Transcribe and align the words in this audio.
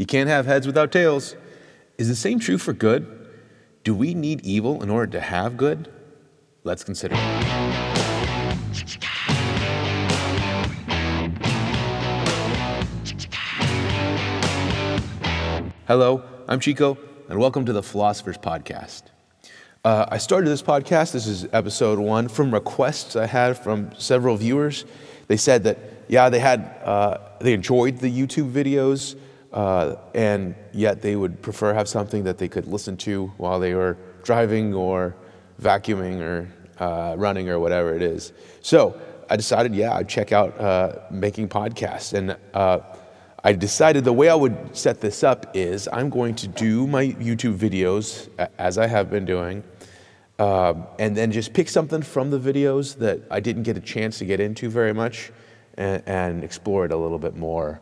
You 0.00 0.06
can't 0.06 0.30
have 0.30 0.46
heads 0.46 0.66
without 0.66 0.92
tails. 0.92 1.36
Is 1.98 2.08
the 2.08 2.14
same 2.14 2.38
true 2.38 2.56
for 2.56 2.72
good? 2.72 3.28
Do 3.84 3.94
we 3.94 4.14
need 4.14 4.40
evil 4.46 4.82
in 4.82 4.88
order 4.88 5.12
to 5.12 5.20
have 5.20 5.58
good? 5.58 5.92
Let's 6.64 6.82
consider. 6.82 7.16
Hello, 15.86 16.22
I'm 16.48 16.60
Chico, 16.60 16.96
and 17.28 17.38
welcome 17.38 17.66
to 17.66 17.74
the 17.74 17.82
Philosopher's 17.82 18.38
Podcast. 18.38 19.02
Uh, 19.84 20.06
I 20.08 20.16
started 20.16 20.48
this 20.48 20.62
podcast, 20.62 21.12
this 21.12 21.26
is 21.26 21.46
episode 21.52 21.98
one, 21.98 22.28
from 22.28 22.54
requests 22.54 23.16
I 23.16 23.26
had 23.26 23.58
from 23.58 23.90
several 23.98 24.38
viewers. 24.38 24.86
They 25.26 25.36
said 25.36 25.64
that, 25.64 25.78
yeah, 26.08 26.30
they 26.30 26.40
had, 26.40 26.60
uh, 26.84 27.18
they 27.42 27.52
enjoyed 27.52 27.98
the 27.98 28.10
YouTube 28.10 28.50
videos, 28.50 29.14
uh, 29.52 29.96
and 30.14 30.54
yet 30.72 31.02
they 31.02 31.16
would 31.16 31.42
prefer 31.42 31.74
have 31.74 31.88
something 31.88 32.24
that 32.24 32.38
they 32.38 32.48
could 32.48 32.66
listen 32.66 32.96
to 32.96 33.26
while 33.36 33.58
they 33.58 33.74
were 33.74 33.96
driving 34.22 34.74
or 34.74 35.14
vacuuming 35.60 36.20
or 36.20 36.48
uh, 36.78 37.14
running 37.16 37.48
or 37.48 37.58
whatever 37.58 37.94
it 37.94 38.02
is. 38.02 38.32
So 38.62 39.00
I 39.28 39.36
decided, 39.36 39.74
yeah, 39.74 39.94
I'd 39.94 40.08
check 40.08 40.32
out 40.32 40.58
uh, 40.60 41.00
making 41.10 41.48
podcasts. 41.48 42.14
And 42.14 42.36
uh, 42.54 42.80
I 43.44 43.52
decided 43.52 44.04
the 44.04 44.12
way 44.12 44.28
I 44.28 44.34
would 44.34 44.76
set 44.76 45.00
this 45.00 45.22
up 45.22 45.54
is 45.54 45.88
I'm 45.92 46.10
going 46.10 46.34
to 46.36 46.48
do 46.48 46.86
my 46.86 47.06
YouTube 47.06 47.56
videos 47.56 48.28
as 48.58 48.76
I 48.76 48.86
have 48.86 49.10
been 49.10 49.24
doing, 49.24 49.62
um, 50.38 50.86
and 50.98 51.16
then 51.16 51.32
just 51.32 51.52
pick 51.52 51.68
something 51.68 52.02
from 52.02 52.30
the 52.30 52.40
videos 52.40 52.96
that 52.98 53.20
I 53.30 53.40
didn't 53.40 53.62
get 53.62 53.76
a 53.76 53.80
chance 53.80 54.18
to 54.18 54.24
get 54.24 54.40
into 54.40 54.68
very 54.68 54.92
much 54.92 55.32
and, 55.74 56.02
and 56.06 56.44
explore 56.44 56.84
it 56.84 56.92
a 56.92 56.96
little 56.96 57.18
bit 57.18 57.36
more. 57.36 57.80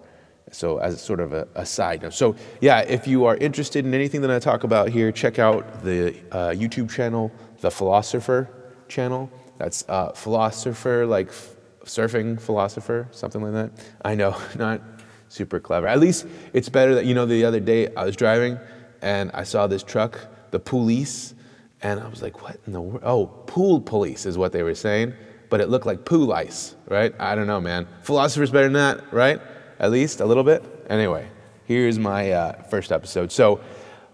So, 0.51 0.79
as 0.79 1.01
sort 1.01 1.21
of 1.21 1.33
a, 1.33 1.47
a, 1.55 1.67
side 1.67 2.03
note. 2.03 2.15
So, 2.15 2.37
yeah, 2.61 2.81
if 2.81 3.07
you 3.07 3.25
are 3.27 3.37
interested 3.37 3.85
in 3.85 3.93
anything 3.95 4.21
that 4.23 4.31
I 4.31 4.39
talk 4.39 4.65
about 4.65 4.89
here, 4.89 5.13
check 5.13 5.39
out 5.39 5.83
the 5.85 6.17
uh, 6.33 6.51
YouTube 6.51 6.91
channel, 6.91 7.31
The 7.61 7.71
Philosopher 7.71 8.49
channel. 8.89 9.31
That's 9.59 9.85
uh, 9.89 10.13
philosopher, 10.13 11.05
like 11.07 11.29
f- 11.29 11.55
surfing 11.85 12.41
philosopher, 12.41 13.09
something 13.11 13.43
like 13.43 13.53
that. 13.53 13.87
I 14.03 14.15
know, 14.15 14.37
not 14.57 14.81
super 15.29 15.61
clever. 15.61 15.87
At 15.87 16.01
least 16.01 16.27
it's 16.53 16.69
better 16.69 16.95
that, 16.95 17.05
you 17.05 17.15
know, 17.15 17.27
the 17.27 17.45
other 17.45 17.61
day 17.61 17.95
I 17.95 18.05
was 18.05 18.17
driving 18.17 18.59
and 19.03 19.31
I 19.33 19.45
saw 19.45 19.67
this 19.67 19.83
truck, 19.83 20.21
the 20.51 20.59
police, 20.59 21.35
and 21.83 22.01
I 22.01 22.09
was 22.09 22.23
like, 22.23 22.43
what 22.43 22.59
in 22.67 22.73
the 22.73 22.81
world? 22.81 23.03
Oh, 23.05 23.27
pool 23.27 23.81
police 23.81 24.27
is 24.27 24.37
what 24.37 24.53
they 24.53 24.63
were 24.63 24.75
saying, 24.75 25.13
but 25.51 25.61
it 25.61 25.69
looked 25.69 25.87
like 25.87 26.05
pool 26.05 26.33
ice, 26.33 26.75
right? 26.89 27.15
I 27.19 27.35
don't 27.35 27.47
know, 27.47 27.61
man. 27.61 27.87
Philosopher's 28.03 28.51
better 28.51 28.67
than 28.67 28.73
that, 28.75 29.13
right? 29.13 29.41
At 29.79 29.91
least 29.91 30.21
a 30.21 30.27
little 30.27 30.45
bit. 30.45 30.65
Anyway, 30.91 31.29
here's 31.67 31.99
my 31.99 32.33
uh, 32.33 32.63
first 32.65 32.91
episode. 32.91 33.31
So, 33.31 33.61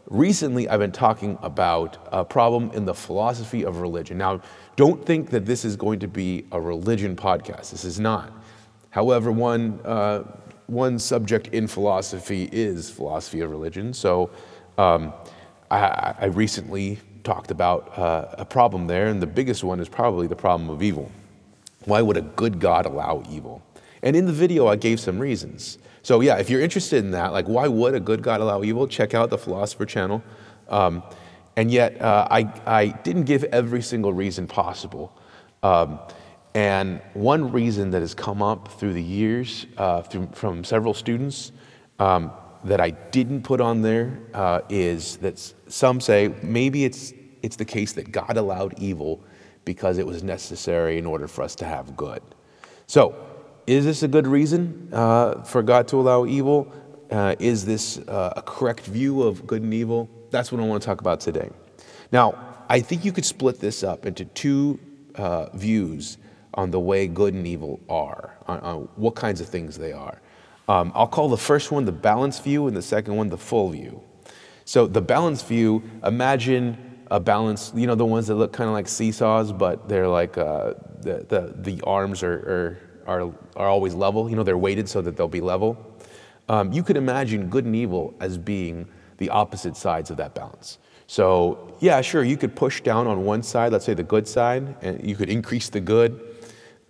recently 0.06 0.68
I've 0.68 0.80
been 0.80 0.92
talking 0.92 1.38
about 1.42 1.96
a 2.12 2.24
problem 2.24 2.70
in 2.72 2.84
the 2.84 2.94
philosophy 2.94 3.64
of 3.64 3.80
religion. 3.80 4.18
Now, 4.18 4.42
don't 4.76 5.04
think 5.04 5.30
that 5.30 5.46
this 5.46 5.64
is 5.64 5.76
going 5.76 6.00
to 6.00 6.08
be 6.08 6.44
a 6.52 6.60
religion 6.60 7.16
podcast. 7.16 7.70
This 7.70 7.84
is 7.84 7.98
not. 7.98 8.32
However, 8.90 9.32
one 9.32 9.80
uh, 9.84 10.24
one 10.66 10.98
subject 10.98 11.48
in 11.48 11.66
philosophy 11.66 12.48
is 12.50 12.90
philosophy 12.90 13.40
of 13.40 13.50
religion. 13.50 13.92
So 13.92 14.30
um, 14.78 15.12
I, 15.70 16.14
I, 16.18 16.24
recently 16.26 16.98
talked 17.22 17.50
about 17.50 17.98
uh, 17.98 18.26
a 18.32 18.44
problem 18.44 18.86
there, 18.86 19.08
and 19.08 19.20
the 19.20 19.26
biggest 19.26 19.62
one 19.62 19.78
is 19.78 19.88
probably 19.88 20.26
the 20.26 20.36
problem 20.36 20.70
of 20.70 20.82
evil. 20.82 21.10
Why 21.84 22.00
would 22.00 22.16
a 22.16 22.22
good 22.22 22.60
God 22.60 22.86
allow 22.86 23.22
evil? 23.30 23.62
And 24.04 24.14
in 24.14 24.26
the 24.26 24.32
video, 24.32 24.68
I 24.68 24.76
gave 24.76 25.00
some 25.00 25.18
reasons. 25.18 25.78
So, 26.02 26.20
yeah, 26.20 26.36
if 26.36 26.50
you're 26.50 26.60
interested 26.60 27.02
in 27.02 27.10
that, 27.12 27.32
like 27.32 27.46
why 27.46 27.66
would 27.66 27.94
a 27.94 28.00
good 28.00 28.22
God 28.22 28.42
allow 28.42 28.62
evil, 28.62 28.86
check 28.86 29.14
out 29.14 29.30
the 29.30 29.38
Philosopher 29.38 29.86
channel. 29.86 30.22
Um, 30.68 31.02
and 31.56 31.70
yet, 31.70 32.00
uh, 32.02 32.28
I, 32.30 32.52
I 32.66 32.86
didn't 32.88 33.24
give 33.24 33.44
every 33.44 33.80
single 33.80 34.12
reason 34.12 34.46
possible. 34.46 35.18
Um, 35.62 35.98
and 36.52 37.00
one 37.14 37.50
reason 37.50 37.90
that 37.92 38.00
has 38.00 38.14
come 38.14 38.42
up 38.42 38.78
through 38.78 38.92
the 38.92 39.02
years 39.02 39.66
uh, 39.78 40.02
through, 40.02 40.28
from 40.32 40.64
several 40.64 40.92
students 40.92 41.52
um, 41.98 42.30
that 42.64 42.82
I 42.82 42.90
didn't 42.90 43.42
put 43.42 43.62
on 43.62 43.80
there 43.80 44.18
uh, 44.34 44.60
is 44.68 45.16
that 45.18 45.38
some 45.68 45.98
say 46.00 46.32
maybe 46.42 46.84
it's, 46.84 47.14
it's 47.42 47.56
the 47.56 47.64
case 47.64 47.92
that 47.94 48.12
God 48.12 48.36
allowed 48.36 48.78
evil 48.78 49.24
because 49.64 49.96
it 49.96 50.06
was 50.06 50.22
necessary 50.22 50.98
in 50.98 51.06
order 51.06 51.26
for 51.26 51.42
us 51.42 51.54
to 51.56 51.64
have 51.64 51.96
good. 51.96 52.22
So, 52.86 53.16
is 53.66 53.84
this 53.84 54.02
a 54.02 54.08
good 54.08 54.26
reason 54.26 54.88
uh, 54.92 55.42
for 55.42 55.62
God 55.62 55.88
to 55.88 55.96
allow 55.96 56.26
evil? 56.26 56.72
Uh, 57.10 57.34
is 57.38 57.64
this 57.64 57.98
uh, 57.98 58.34
a 58.36 58.42
correct 58.42 58.86
view 58.86 59.22
of 59.22 59.46
good 59.46 59.62
and 59.62 59.72
evil? 59.72 60.08
That's 60.30 60.50
what 60.50 60.60
I 60.60 60.64
want 60.64 60.82
to 60.82 60.86
talk 60.86 61.00
about 61.00 61.20
today. 61.20 61.50
Now, 62.12 62.38
I 62.68 62.80
think 62.80 63.04
you 63.04 63.12
could 63.12 63.24
split 63.24 63.60
this 63.60 63.82
up 63.82 64.06
into 64.06 64.24
two 64.24 64.80
uh, 65.14 65.50
views 65.56 66.18
on 66.54 66.70
the 66.70 66.80
way 66.80 67.06
good 67.06 67.34
and 67.34 67.46
evil 67.46 67.80
are, 67.88 68.36
on, 68.46 68.60
on 68.60 68.88
what 68.96 69.14
kinds 69.14 69.40
of 69.40 69.48
things 69.48 69.76
they 69.76 69.92
are. 69.92 70.20
Um, 70.68 70.92
I'll 70.94 71.06
call 71.06 71.28
the 71.28 71.36
first 71.36 71.70
one 71.70 71.84
the 71.84 71.92
balanced 71.92 72.42
view 72.42 72.66
and 72.66 72.76
the 72.76 72.82
second 72.82 73.16
one 73.16 73.28
the 73.28 73.38
full 73.38 73.70
view. 73.70 74.02
So, 74.64 74.86
the 74.86 75.02
balanced 75.02 75.46
view, 75.46 75.82
imagine 76.04 77.04
a 77.10 77.20
balance, 77.20 77.70
you 77.74 77.86
know, 77.86 77.94
the 77.94 78.04
ones 78.04 78.28
that 78.28 78.36
look 78.36 78.52
kind 78.52 78.68
of 78.68 78.72
like 78.72 78.88
seesaws, 78.88 79.52
but 79.52 79.88
they're 79.88 80.08
like 80.08 80.38
uh, 80.38 80.74
the, 81.00 81.26
the, 81.28 81.54
the 81.58 81.82
arms 81.82 82.22
are, 82.22 82.32
are, 82.32 82.78
are, 83.06 83.32
are 83.56 83.68
always 83.68 83.94
level. 83.94 84.28
You 84.28 84.36
know, 84.36 84.42
they're 84.42 84.58
weighted 84.58 84.88
so 84.88 85.00
that 85.02 85.16
they'll 85.16 85.28
be 85.28 85.40
level. 85.40 85.76
Um, 86.48 86.72
you 86.72 86.82
could 86.82 86.96
imagine 86.96 87.48
good 87.48 87.64
and 87.64 87.74
evil 87.74 88.14
as 88.20 88.36
being 88.36 88.86
the 89.18 89.30
opposite 89.30 89.76
sides 89.76 90.10
of 90.10 90.16
that 90.18 90.34
balance. 90.34 90.78
So, 91.06 91.76
yeah, 91.80 92.00
sure, 92.00 92.24
you 92.24 92.36
could 92.36 92.56
push 92.56 92.80
down 92.80 93.06
on 93.06 93.24
one 93.24 93.42
side, 93.42 93.72
let's 93.72 93.84
say 93.84 93.94
the 93.94 94.02
good 94.02 94.26
side, 94.26 94.76
and 94.82 95.06
you 95.06 95.16
could 95.16 95.28
increase 95.28 95.68
the 95.68 95.80
good 95.80 96.34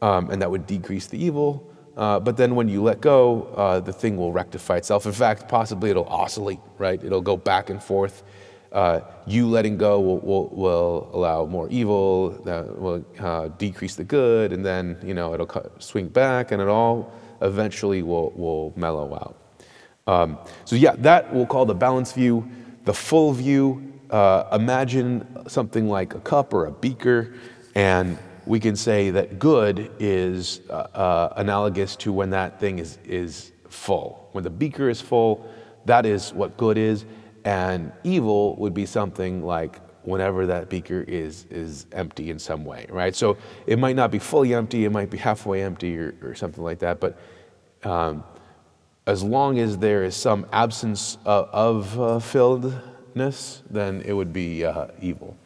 um, 0.04 0.30
and 0.30 0.42
that 0.42 0.50
would 0.50 0.66
decrease 0.66 1.06
the 1.06 1.22
evil. 1.22 1.70
Uh, 1.96 2.20
but 2.20 2.36
then 2.36 2.54
when 2.54 2.68
you 2.68 2.82
let 2.82 3.00
go, 3.00 3.44
uh, 3.56 3.80
the 3.80 3.92
thing 3.92 4.16
will 4.16 4.32
rectify 4.32 4.76
itself. 4.76 5.06
In 5.06 5.12
fact, 5.12 5.48
possibly 5.48 5.90
it'll 5.90 6.08
oscillate, 6.08 6.58
right? 6.76 7.02
It'll 7.02 7.22
go 7.22 7.36
back 7.36 7.70
and 7.70 7.82
forth. 7.82 8.22
Uh, 8.74 9.00
you 9.24 9.48
letting 9.48 9.76
go 9.76 10.00
will, 10.00 10.18
will, 10.18 10.48
will, 10.48 11.10
allow 11.12 11.46
more 11.46 11.68
evil, 11.70 12.30
that 12.44 12.76
will 12.76 13.04
uh, 13.20 13.46
decrease 13.56 13.94
the 13.94 14.02
good, 14.02 14.52
and 14.52 14.66
then 14.66 14.98
you 15.04 15.14
know 15.14 15.32
it'll 15.32 15.48
swing 15.78 16.08
back, 16.08 16.50
and 16.50 16.60
it 16.60 16.66
all 16.66 17.12
eventually 17.40 18.02
will, 18.02 18.32
will 18.32 18.72
mellow 18.74 19.14
out. 19.14 19.36
Um, 20.08 20.38
so 20.64 20.74
yeah, 20.74 20.96
that 20.98 21.32
we'll 21.32 21.46
call 21.46 21.66
the 21.66 21.74
balance 21.74 22.12
view. 22.12 22.50
The 22.84 22.92
full 22.92 23.32
view, 23.32 23.92
uh, 24.10 24.48
imagine 24.52 25.48
something 25.48 25.88
like 25.88 26.14
a 26.14 26.20
cup 26.20 26.52
or 26.52 26.66
a 26.66 26.72
beaker, 26.72 27.32
and 27.76 28.18
we 28.44 28.58
can 28.60 28.76
say 28.76 29.10
that 29.10 29.38
good 29.38 29.90
is 29.98 30.60
uh, 30.68 30.72
uh, 30.94 31.32
analogous 31.36 31.96
to 31.96 32.12
when 32.12 32.30
that 32.30 32.60
thing 32.60 32.78
is, 32.78 32.98
is 33.04 33.52
full. 33.68 34.28
When 34.32 34.44
the 34.44 34.50
beaker 34.50 34.90
is 34.90 35.00
full, 35.00 35.48
that 35.86 36.04
is 36.04 36.32
what 36.34 36.56
good 36.56 36.76
is. 36.76 37.04
And 37.44 37.92
evil 38.04 38.56
would 38.56 38.74
be 38.74 38.86
something 38.86 39.44
like 39.44 39.80
whenever 40.02 40.46
that 40.46 40.68
beaker 40.68 41.02
is, 41.06 41.46
is 41.50 41.86
empty 41.92 42.30
in 42.30 42.38
some 42.38 42.64
way, 42.64 42.86
right? 42.90 43.14
So 43.14 43.36
it 43.66 43.78
might 43.78 43.96
not 43.96 44.10
be 44.10 44.18
fully 44.18 44.54
empty, 44.54 44.84
it 44.84 44.90
might 44.90 45.10
be 45.10 45.18
halfway 45.18 45.62
empty 45.62 45.98
or, 45.98 46.14
or 46.22 46.34
something 46.34 46.62
like 46.62 46.78
that. 46.80 47.00
But 47.00 47.18
um, 47.82 48.24
as 49.06 49.22
long 49.22 49.58
as 49.58 49.78
there 49.78 50.04
is 50.04 50.16
some 50.16 50.46
absence 50.52 51.18
of, 51.24 51.48
of 51.52 52.00
uh, 52.00 52.04
filledness, 52.18 53.62
then 53.70 54.02
it 54.04 54.12
would 54.12 54.32
be 54.32 54.64
uh, 54.64 54.88
evil. 55.00 55.36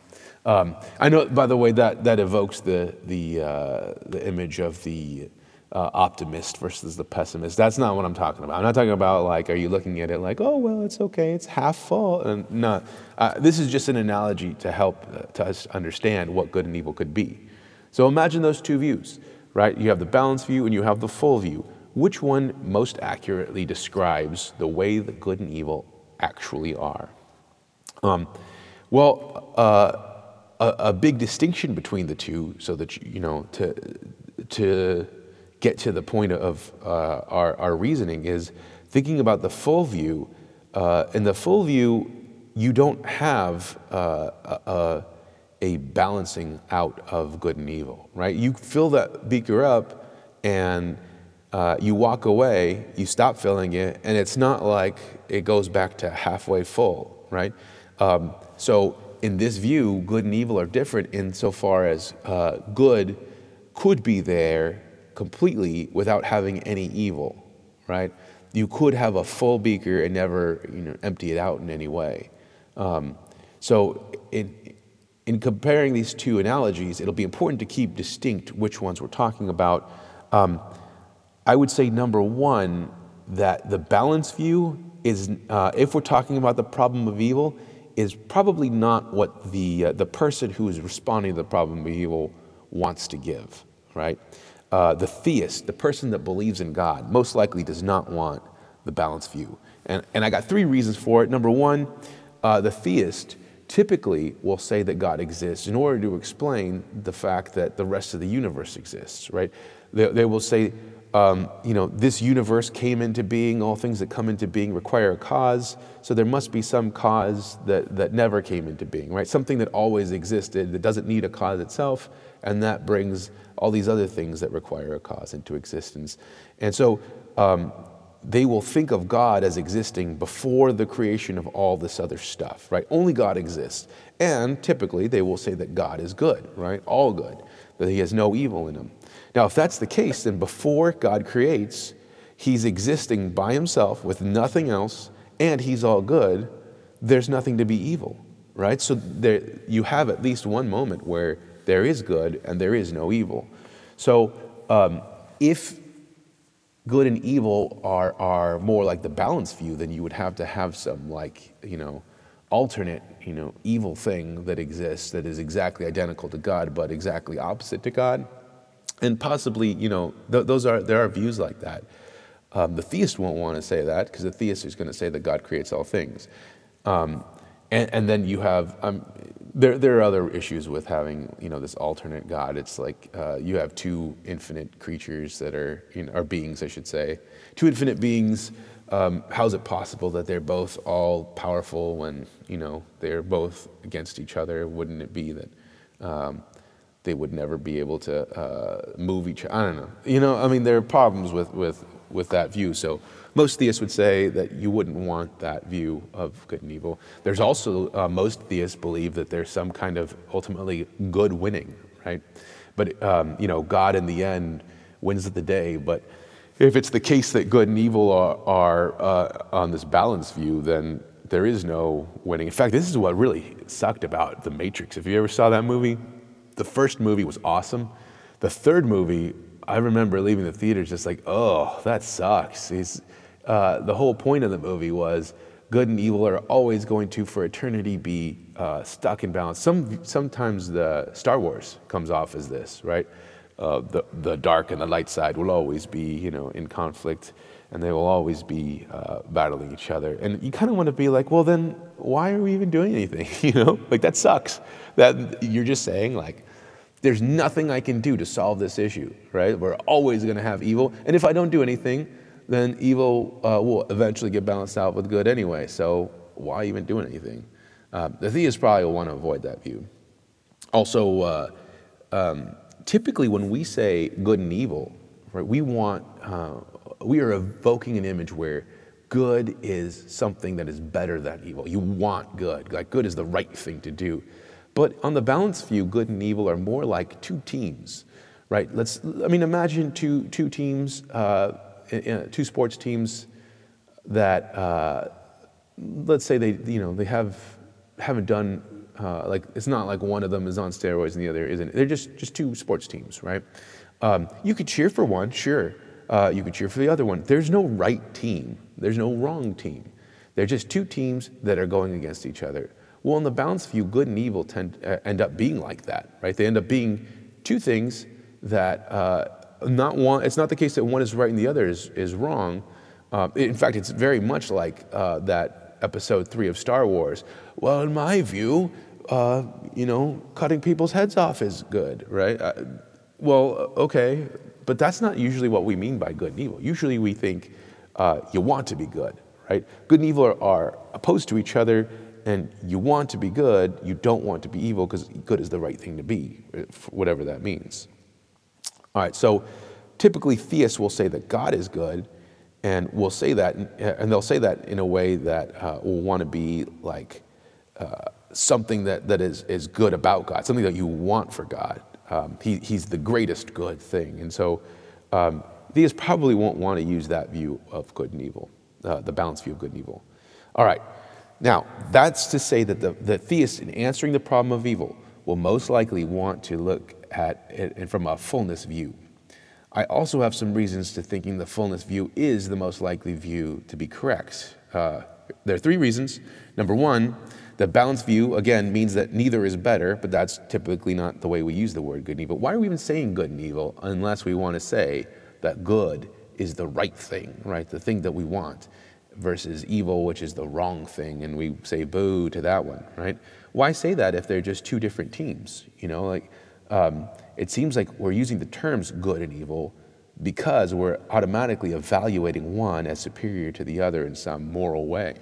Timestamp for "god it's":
182.28-182.78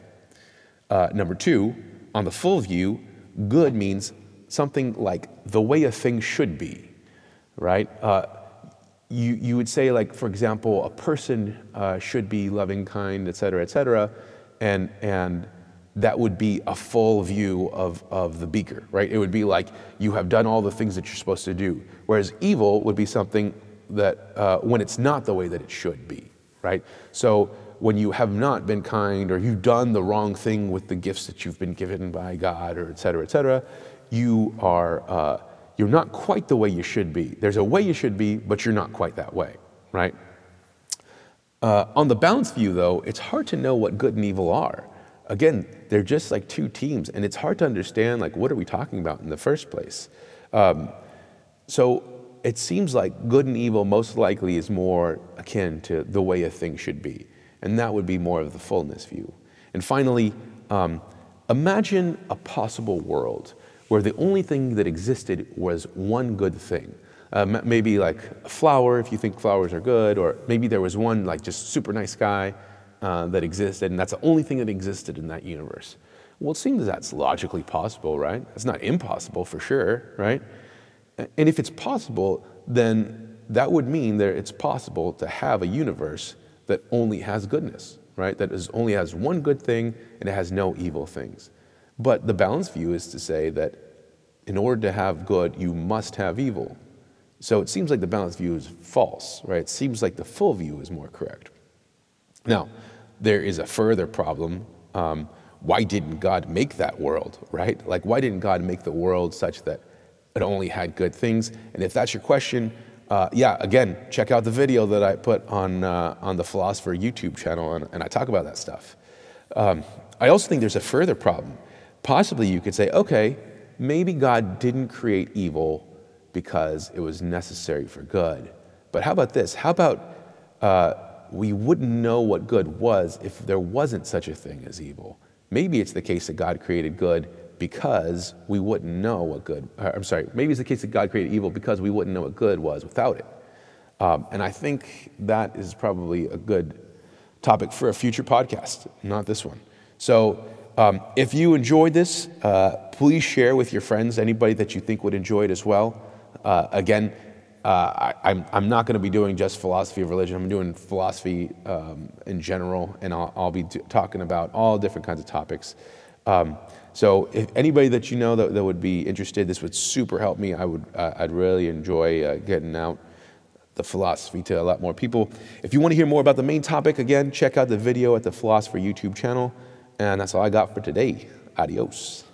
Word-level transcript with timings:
Uh, 0.88 1.08
number 1.12 1.34
two, 1.34 1.74
on 2.14 2.24
the 2.24 2.30
full 2.30 2.60
view, 2.60 3.00
good 3.48 3.74
means 3.74 4.12
something 4.48 4.94
like 4.94 5.28
the 5.44 5.60
way 5.60 5.84
a 5.84 5.92
thing 5.92 6.20
should 6.20 6.56
be, 6.56 6.88
right? 7.56 7.90
Uh, 8.02 8.26
you, 9.10 9.34
you 9.34 9.56
would 9.56 9.68
say, 9.68 9.92
like, 9.92 10.14
for 10.14 10.26
example, 10.26 10.84
a 10.84 10.90
person 10.90 11.68
uh, 11.74 11.98
should 11.98 12.28
be 12.28 12.48
loving, 12.48 12.84
kind, 12.84 13.28
et 13.28 13.36
cetera, 13.36 13.62
et 13.62 13.70
cetera, 13.70 14.10
and, 14.60 14.90
and 15.02 15.46
that 15.96 16.18
would 16.18 16.36
be 16.36 16.60
a 16.66 16.74
full 16.74 17.22
view 17.22 17.70
of, 17.72 18.04
of 18.10 18.38
the 18.38 18.46
beaker, 18.46 18.86
right? 18.90 19.10
It 19.10 19.18
would 19.18 19.30
be 19.30 19.44
like 19.44 19.68
you 19.98 20.12
have 20.12 20.28
done 20.28 20.46
all 20.46 20.60
the 20.60 20.70
things 20.70 20.94
that 20.94 21.06
you're 21.06 21.16
supposed 21.16 21.44
to 21.46 21.54
do. 21.54 21.82
Whereas 22.04 22.34
evil 22.40 22.82
would 22.82 22.96
be 22.96 23.06
something 23.06 23.54
that, 23.90 24.32
uh, 24.36 24.58
when 24.58 24.80
it's 24.80 24.98
not 24.98 25.24
the 25.24 25.32
way 25.32 25.48
that 25.48 25.62
it 25.62 25.70
should 25.70 26.06
be, 26.06 26.30
right? 26.60 26.84
So 27.12 27.46
when 27.78 27.96
you 27.96 28.10
have 28.10 28.30
not 28.30 28.66
been 28.66 28.82
kind 28.82 29.30
or 29.30 29.38
you've 29.38 29.62
done 29.62 29.92
the 29.92 30.02
wrong 30.02 30.34
thing 30.34 30.70
with 30.70 30.86
the 30.86 30.96
gifts 30.96 31.26
that 31.26 31.44
you've 31.44 31.58
been 31.58 31.72
given 31.72 32.12
by 32.12 32.36
God 32.36 32.76
or 32.76 32.90
et 32.90 32.98
cetera, 32.98 33.22
et 33.22 33.30
cetera, 33.30 33.62
you 34.10 34.54
are, 34.58 35.02
uh, 35.08 35.40
you're 35.78 35.88
not 35.88 36.12
quite 36.12 36.46
the 36.46 36.56
way 36.56 36.68
you 36.68 36.82
should 36.82 37.12
be. 37.12 37.28
There's 37.40 37.56
a 37.56 37.64
way 37.64 37.80
you 37.80 37.94
should 37.94 38.18
be, 38.18 38.36
but 38.36 38.64
you're 38.64 38.74
not 38.74 38.92
quite 38.92 39.16
that 39.16 39.32
way, 39.32 39.56
right? 39.92 40.14
Uh, 41.62 41.86
on 41.96 42.08
the 42.08 42.16
balanced 42.16 42.54
view, 42.54 42.74
though, 42.74 43.00
it's 43.06 43.18
hard 43.18 43.46
to 43.46 43.56
know 43.56 43.74
what 43.74 43.96
good 43.96 44.14
and 44.14 44.24
evil 44.24 44.52
are. 44.52 44.84
Again, 45.28 45.66
they're 45.88 46.02
just 46.02 46.30
like 46.30 46.48
two 46.48 46.68
teams, 46.68 47.08
and 47.08 47.24
it's 47.24 47.36
hard 47.36 47.58
to 47.58 47.66
understand, 47.66 48.20
like, 48.20 48.36
what 48.36 48.52
are 48.52 48.54
we 48.54 48.64
talking 48.64 49.00
about 49.00 49.20
in 49.20 49.28
the 49.28 49.36
first 49.36 49.70
place? 49.70 50.08
Um, 50.52 50.88
so 51.66 52.04
it 52.44 52.58
seems 52.58 52.94
like 52.94 53.28
good 53.28 53.46
and 53.46 53.56
evil 53.56 53.84
most 53.84 54.16
likely 54.16 54.56
is 54.56 54.70
more 54.70 55.18
akin 55.36 55.80
to 55.82 56.04
the 56.04 56.22
way 56.22 56.44
a 56.44 56.50
thing 56.50 56.76
should 56.76 57.02
be, 57.02 57.26
and 57.62 57.78
that 57.78 57.92
would 57.92 58.06
be 58.06 58.18
more 58.18 58.40
of 58.40 58.52
the 58.52 58.58
fullness 58.58 59.04
view. 59.04 59.32
And 59.74 59.84
finally, 59.84 60.32
um, 60.70 61.02
imagine 61.50 62.16
a 62.30 62.36
possible 62.36 63.00
world 63.00 63.54
where 63.88 64.02
the 64.02 64.14
only 64.16 64.42
thing 64.42 64.76
that 64.76 64.86
existed 64.86 65.46
was 65.56 65.88
one 65.94 66.36
good 66.36 66.54
thing. 66.54 66.94
Uh, 67.32 67.44
maybe 67.44 67.98
like 67.98 68.18
a 68.44 68.48
flower, 68.48 69.00
if 69.00 69.10
you 69.10 69.18
think 69.18 69.40
flowers 69.40 69.72
are 69.72 69.80
good, 69.80 70.16
or 70.18 70.36
maybe 70.46 70.68
there 70.68 70.80
was 70.80 70.96
one 70.96 71.24
like 71.24 71.42
just 71.42 71.70
super 71.70 71.92
nice 71.92 72.14
guy 72.14 72.54
uh, 73.06 73.26
that 73.28 73.44
existed, 73.44 73.92
and 73.92 74.00
that's 74.00 74.10
the 74.10 74.20
only 74.22 74.42
thing 74.42 74.58
that 74.58 74.68
existed 74.68 75.16
in 75.16 75.28
that 75.28 75.44
universe. 75.44 75.96
Well, 76.40 76.50
it 76.50 76.56
seems 76.56 76.84
that's 76.84 77.12
logically 77.12 77.62
possible, 77.62 78.18
right? 78.18 78.44
It's 78.56 78.64
not 78.64 78.82
impossible 78.82 79.44
for 79.44 79.60
sure, 79.60 80.14
right? 80.18 80.42
And 81.16 81.48
if 81.48 81.60
it's 81.60 81.70
possible, 81.70 82.44
then 82.66 83.38
that 83.48 83.70
would 83.70 83.86
mean 83.86 84.18
that 84.18 84.30
it's 84.36 84.50
possible 84.50 85.12
to 85.12 85.26
have 85.28 85.62
a 85.62 85.68
universe 85.68 86.34
that 86.66 86.82
only 86.90 87.20
has 87.20 87.46
goodness, 87.46 87.98
right? 88.16 88.36
That 88.36 88.50
is, 88.50 88.68
only 88.70 88.94
has 88.94 89.14
one 89.14 89.40
good 89.40 89.62
thing 89.62 89.94
and 90.20 90.28
it 90.28 90.32
has 90.32 90.50
no 90.50 90.74
evil 90.74 91.06
things. 91.06 91.50
But 92.00 92.26
the 92.26 92.34
balanced 92.34 92.74
view 92.74 92.92
is 92.92 93.06
to 93.08 93.20
say 93.20 93.50
that 93.50 93.76
in 94.48 94.56
order 94.56 94.82
to 94.82 94.90
have 94.90 95.24
good, 95.24 95.54
you 95.56 95.72
must 95.72 96.16
have 96.16 96.40
evil. 96.40 96.76
So 97.38 97.60
it 97.60 97.68
seems 97.68 97.88
like 97.88 98.00
the 98.00 98.08
balanced 98.08 98.38
view 98.38 98.56
is 98.56 98.66
false, 98.80 99.42
right? 99.44 99.60
It 99.60 99.68
seems 99.68 100.02
like 100.02 100.16
the 100.16 100.24
full 100.24 100.54
view 100.54 100.80
is 100.80 100.90
more 100.90 101.08
correct. 101.08 101.50
Now, 102.46 102.68
there 103.20 103.42
is 103.42 103.58
a 103.58 103.66
further 103.66 104.06
problem. 104.06 104.66
Um, 104.94 105.28
why 105.60 105.82
didn't 105.82 106.18
God 106.18 106.48
make 106.48 106.76
that 106.76 106.98
world, 107.00 107.38
right? 107.50 107.86
Like, 107.86 108.04
why 108.04 108.20
didn't 108.20 108.40
God 108.40 108.62
make 108.62 108.82
the 108.82 108.92
world 108.92 109.34
such 109.34 109.62
that 109.62 109.80
it 110.34 110.42
only 110.42 110.68
had 110.68 110.94
good 110.96 111.14
things? 111.14 111.50
And 111.74 111.82
if 111.82 111.92
that's 111.92 112.12
your 112.14 112.22
question, 112.22 112.72
uh, 113.08 113.28
yeah, 113.32 113.56
again, 113.60 113.96
check 114.10 114.30
out 114.30 114.44
the 114.44 114.50
video 114.50 114.86
that 114.86 115.02
I 115.02 115.16
put 115.16 115.46
on, 115.48 115.84
uh, 115.84 116.16
on 116.20 116.36
the 116.36 116.44
Philosopher 116.44 116.94
YouTube 116.94 117.36
channel, 117.36 117.74
and, 117.74 117.88
and 117.92 118.02
I 118.02 118.08
talk 118.08 118.28
about 118.28 118.44
that 118.44 118.58
stuff. 118.58 118.96
Um, 119.54 119.84
I 120.20 120.28
also 120.28 120.48
think 120.48 120.60
there's 120.60 120.76
a 120.76 120.80
further 120.80 121.14
problem 121.14 121.56
possibly 122.06 122.46
you 122.46 122.60
could 122.60 122.74
say, 122.74 122.88
okay, 122.90 123.36
maybe 123.80 124.12
God 124.12 124.60
didn't 124.60 124.88
create 124.88 125.28
evil 125.34 125.84
because 126.32 126.92
it 126.94 127.00
was 127.00 127.20
necessary 127.20 127.86
for 127.86 128.02
good. 128.02 128.48
But 128.92 129.02
how 129.02 129.10
about 129.10 129.32
this? 129.32 129.54
How 129.54 129.70
about 129.70 130.14
uh, 130.62 130.94
we 131.32 131.52
wouldn't 131.52 131.90
know 131.90 132.20
what 132.20 132.46
good 132.46 132.78
was 132.78 133.18
if 133.22 133.38
there 133.40 133.58
wasn't 133.58 134.06
such 134.06 134.28
a 134.28 134.34
thing 134.34 134.64
as 134.66 134.80
evil? 134.80 135.18
Maybe 135.50 135.80
it's 135.80 135.92
the 135.92 136.02
case 136.02 136.26
that 136.26 136.34
God 136.34 136.60
created 136.60 136.96
good 136.96 137.28
because 137.58 138.34
we 138.48 138.60
wouldn't 138.60 138.92
know 138.92 139.22
what 139.22 139.44
good, 139.44 139.68
uh, 139.78 139.92
I'm 139.94 140.04
sorry, 140.04 140.28
maybe 140.34 140.52
it's 140.52 140.58
the 140.58 140.64
case 140.64 140.82
that 140.82 140.88
God 140.88 141.10
created 141.10 141.32
evil 141.32 141.50
because 141.50 141.80
we 141.80 141.90
wouldn't 141.90 142.14
know 142.14 142.22
what 142.22 142.36
good 142.36 142.58
was 142.58 142.84
without 142.84 143.16
it. 143.16 143.26
Um, 143.98 144.26
and 144.30 144.42
I 144.42 144.50
think 144.50 145.12
that 145.20 145.56
is 145.56 145.72
probably 145.72 146.26
a 146.26 146.36
good 146.36 146.78
topic 147.40 147.72
for 147.72 147.88
a 147.88 147.94
future 147.94 148.24
podcast, 148.24 148.88
not 149.02 149.24
this 149.24 149.44
one. 149.44 149.60
So 149.98 150.44
um, 150.76 151.00
if 151.16 151.32
you 151.32 151.54
enjoyed 151.54 151.94
this, 151.94 152.28
uh, 152.42 152.76
please 152.92 153.24
share 153.24 153.56
with 153.56 153.72
your 153.72 153.80
friends, 153.80 154.18
anybody 154.18 154.52
that 154.54 154.74
you 154.74 154.80
think 154.80 155.02
would 155.04 155.14
enjoy 155.14 155.44
it 155.44 155.50
as 155.50 155.64
well. 155.64 156.02
Uh, 156.44 156.68
again, 156.72 157.12
uh, 157.66 158.12
I, 158.22 158.30
am 158.30 158.38
I'm, 158.42 158.46
I'm 158.52 158.68
not 158.68 158.86
going 158.86 158.94
to 158.94 159.00
be 159.00 159.10
doing 159.10 159.36
just 159.36 159.60
philosophy 159.60 160.00
of 160.00 160.08
religion. 160.08 160.36
I'm 160.36 160.48
doing 160.48 160.72
philosophy 160.72 161.50
um, 161.66 162.08
in 162.24 162.40
general, 162.40 162.96
and 163.00 163.12
I'll, 163.12 163.32
I'll 163.34 163.50
be 163.50 163.64
talking 163.88 164.20
about 164.20 164.52
all 164.54 164.78
different 164.78 165.04
kinds 165.04 165.18
of 165.18 165.26
topics. 165.26 165.74
Um, 166.26 166.58
so, 166.92 167.28
if 167.32 167.48
anybody 167.56 167.88
that 167.88 168.08
you 168.12 168.18
know 168.18 168.36
that, 168.36 168.54
that 168.54 168.62
would 168.62 168.80
be 168.80 169.00
interested, 169.02 169.48
this 169.48 169.62
would 169.62 169.74
super 169.74 170.20
help 170.20 170.38
me. 170.38 170.54
I 170.54 170.64
would, 170.64 170.84
uh, 170.94 171.14
I'd 171.16 171.32
really 171.32 171.66
enjoy 171.68 172.22
uh, 172.22 172.36
getting 172.36 172.76
out 172.76 172.98
the 173.74 173.82
philosophy 173.82 174.44
to 174.44 174.60
a 174.60 174.62
lot 174.62 174.80
more 174.80 174.94
people. 174.94 175.28
If 175.64 175.74
you 175.74 175.80
want 175.80 175.90
to 175.90 175.96
hear 175.96 176.06
more 176.06 176.20
about 176.20 176.36
the 176.36 176.44
main 176.44 176.62
topic, 176.62 177.00
again, 177.00 177.32
check 177.32 177.56
out 177.56 177.66
the 177.66 177.76
video 177.76 178.14
at 178.14 178.22
the 178.22 178.32
Philosopher 178.32 178.78
YouTube 178.78 179.16
channel. 179.16 179.52
And 179.98 180.20
that's 180.20 180.36
all 180.36 180.42
I 180.42 180.50
got 180.50 180.72
for 180.72 180.80
today. 180.80 181.28
Adios. 181.58 182.25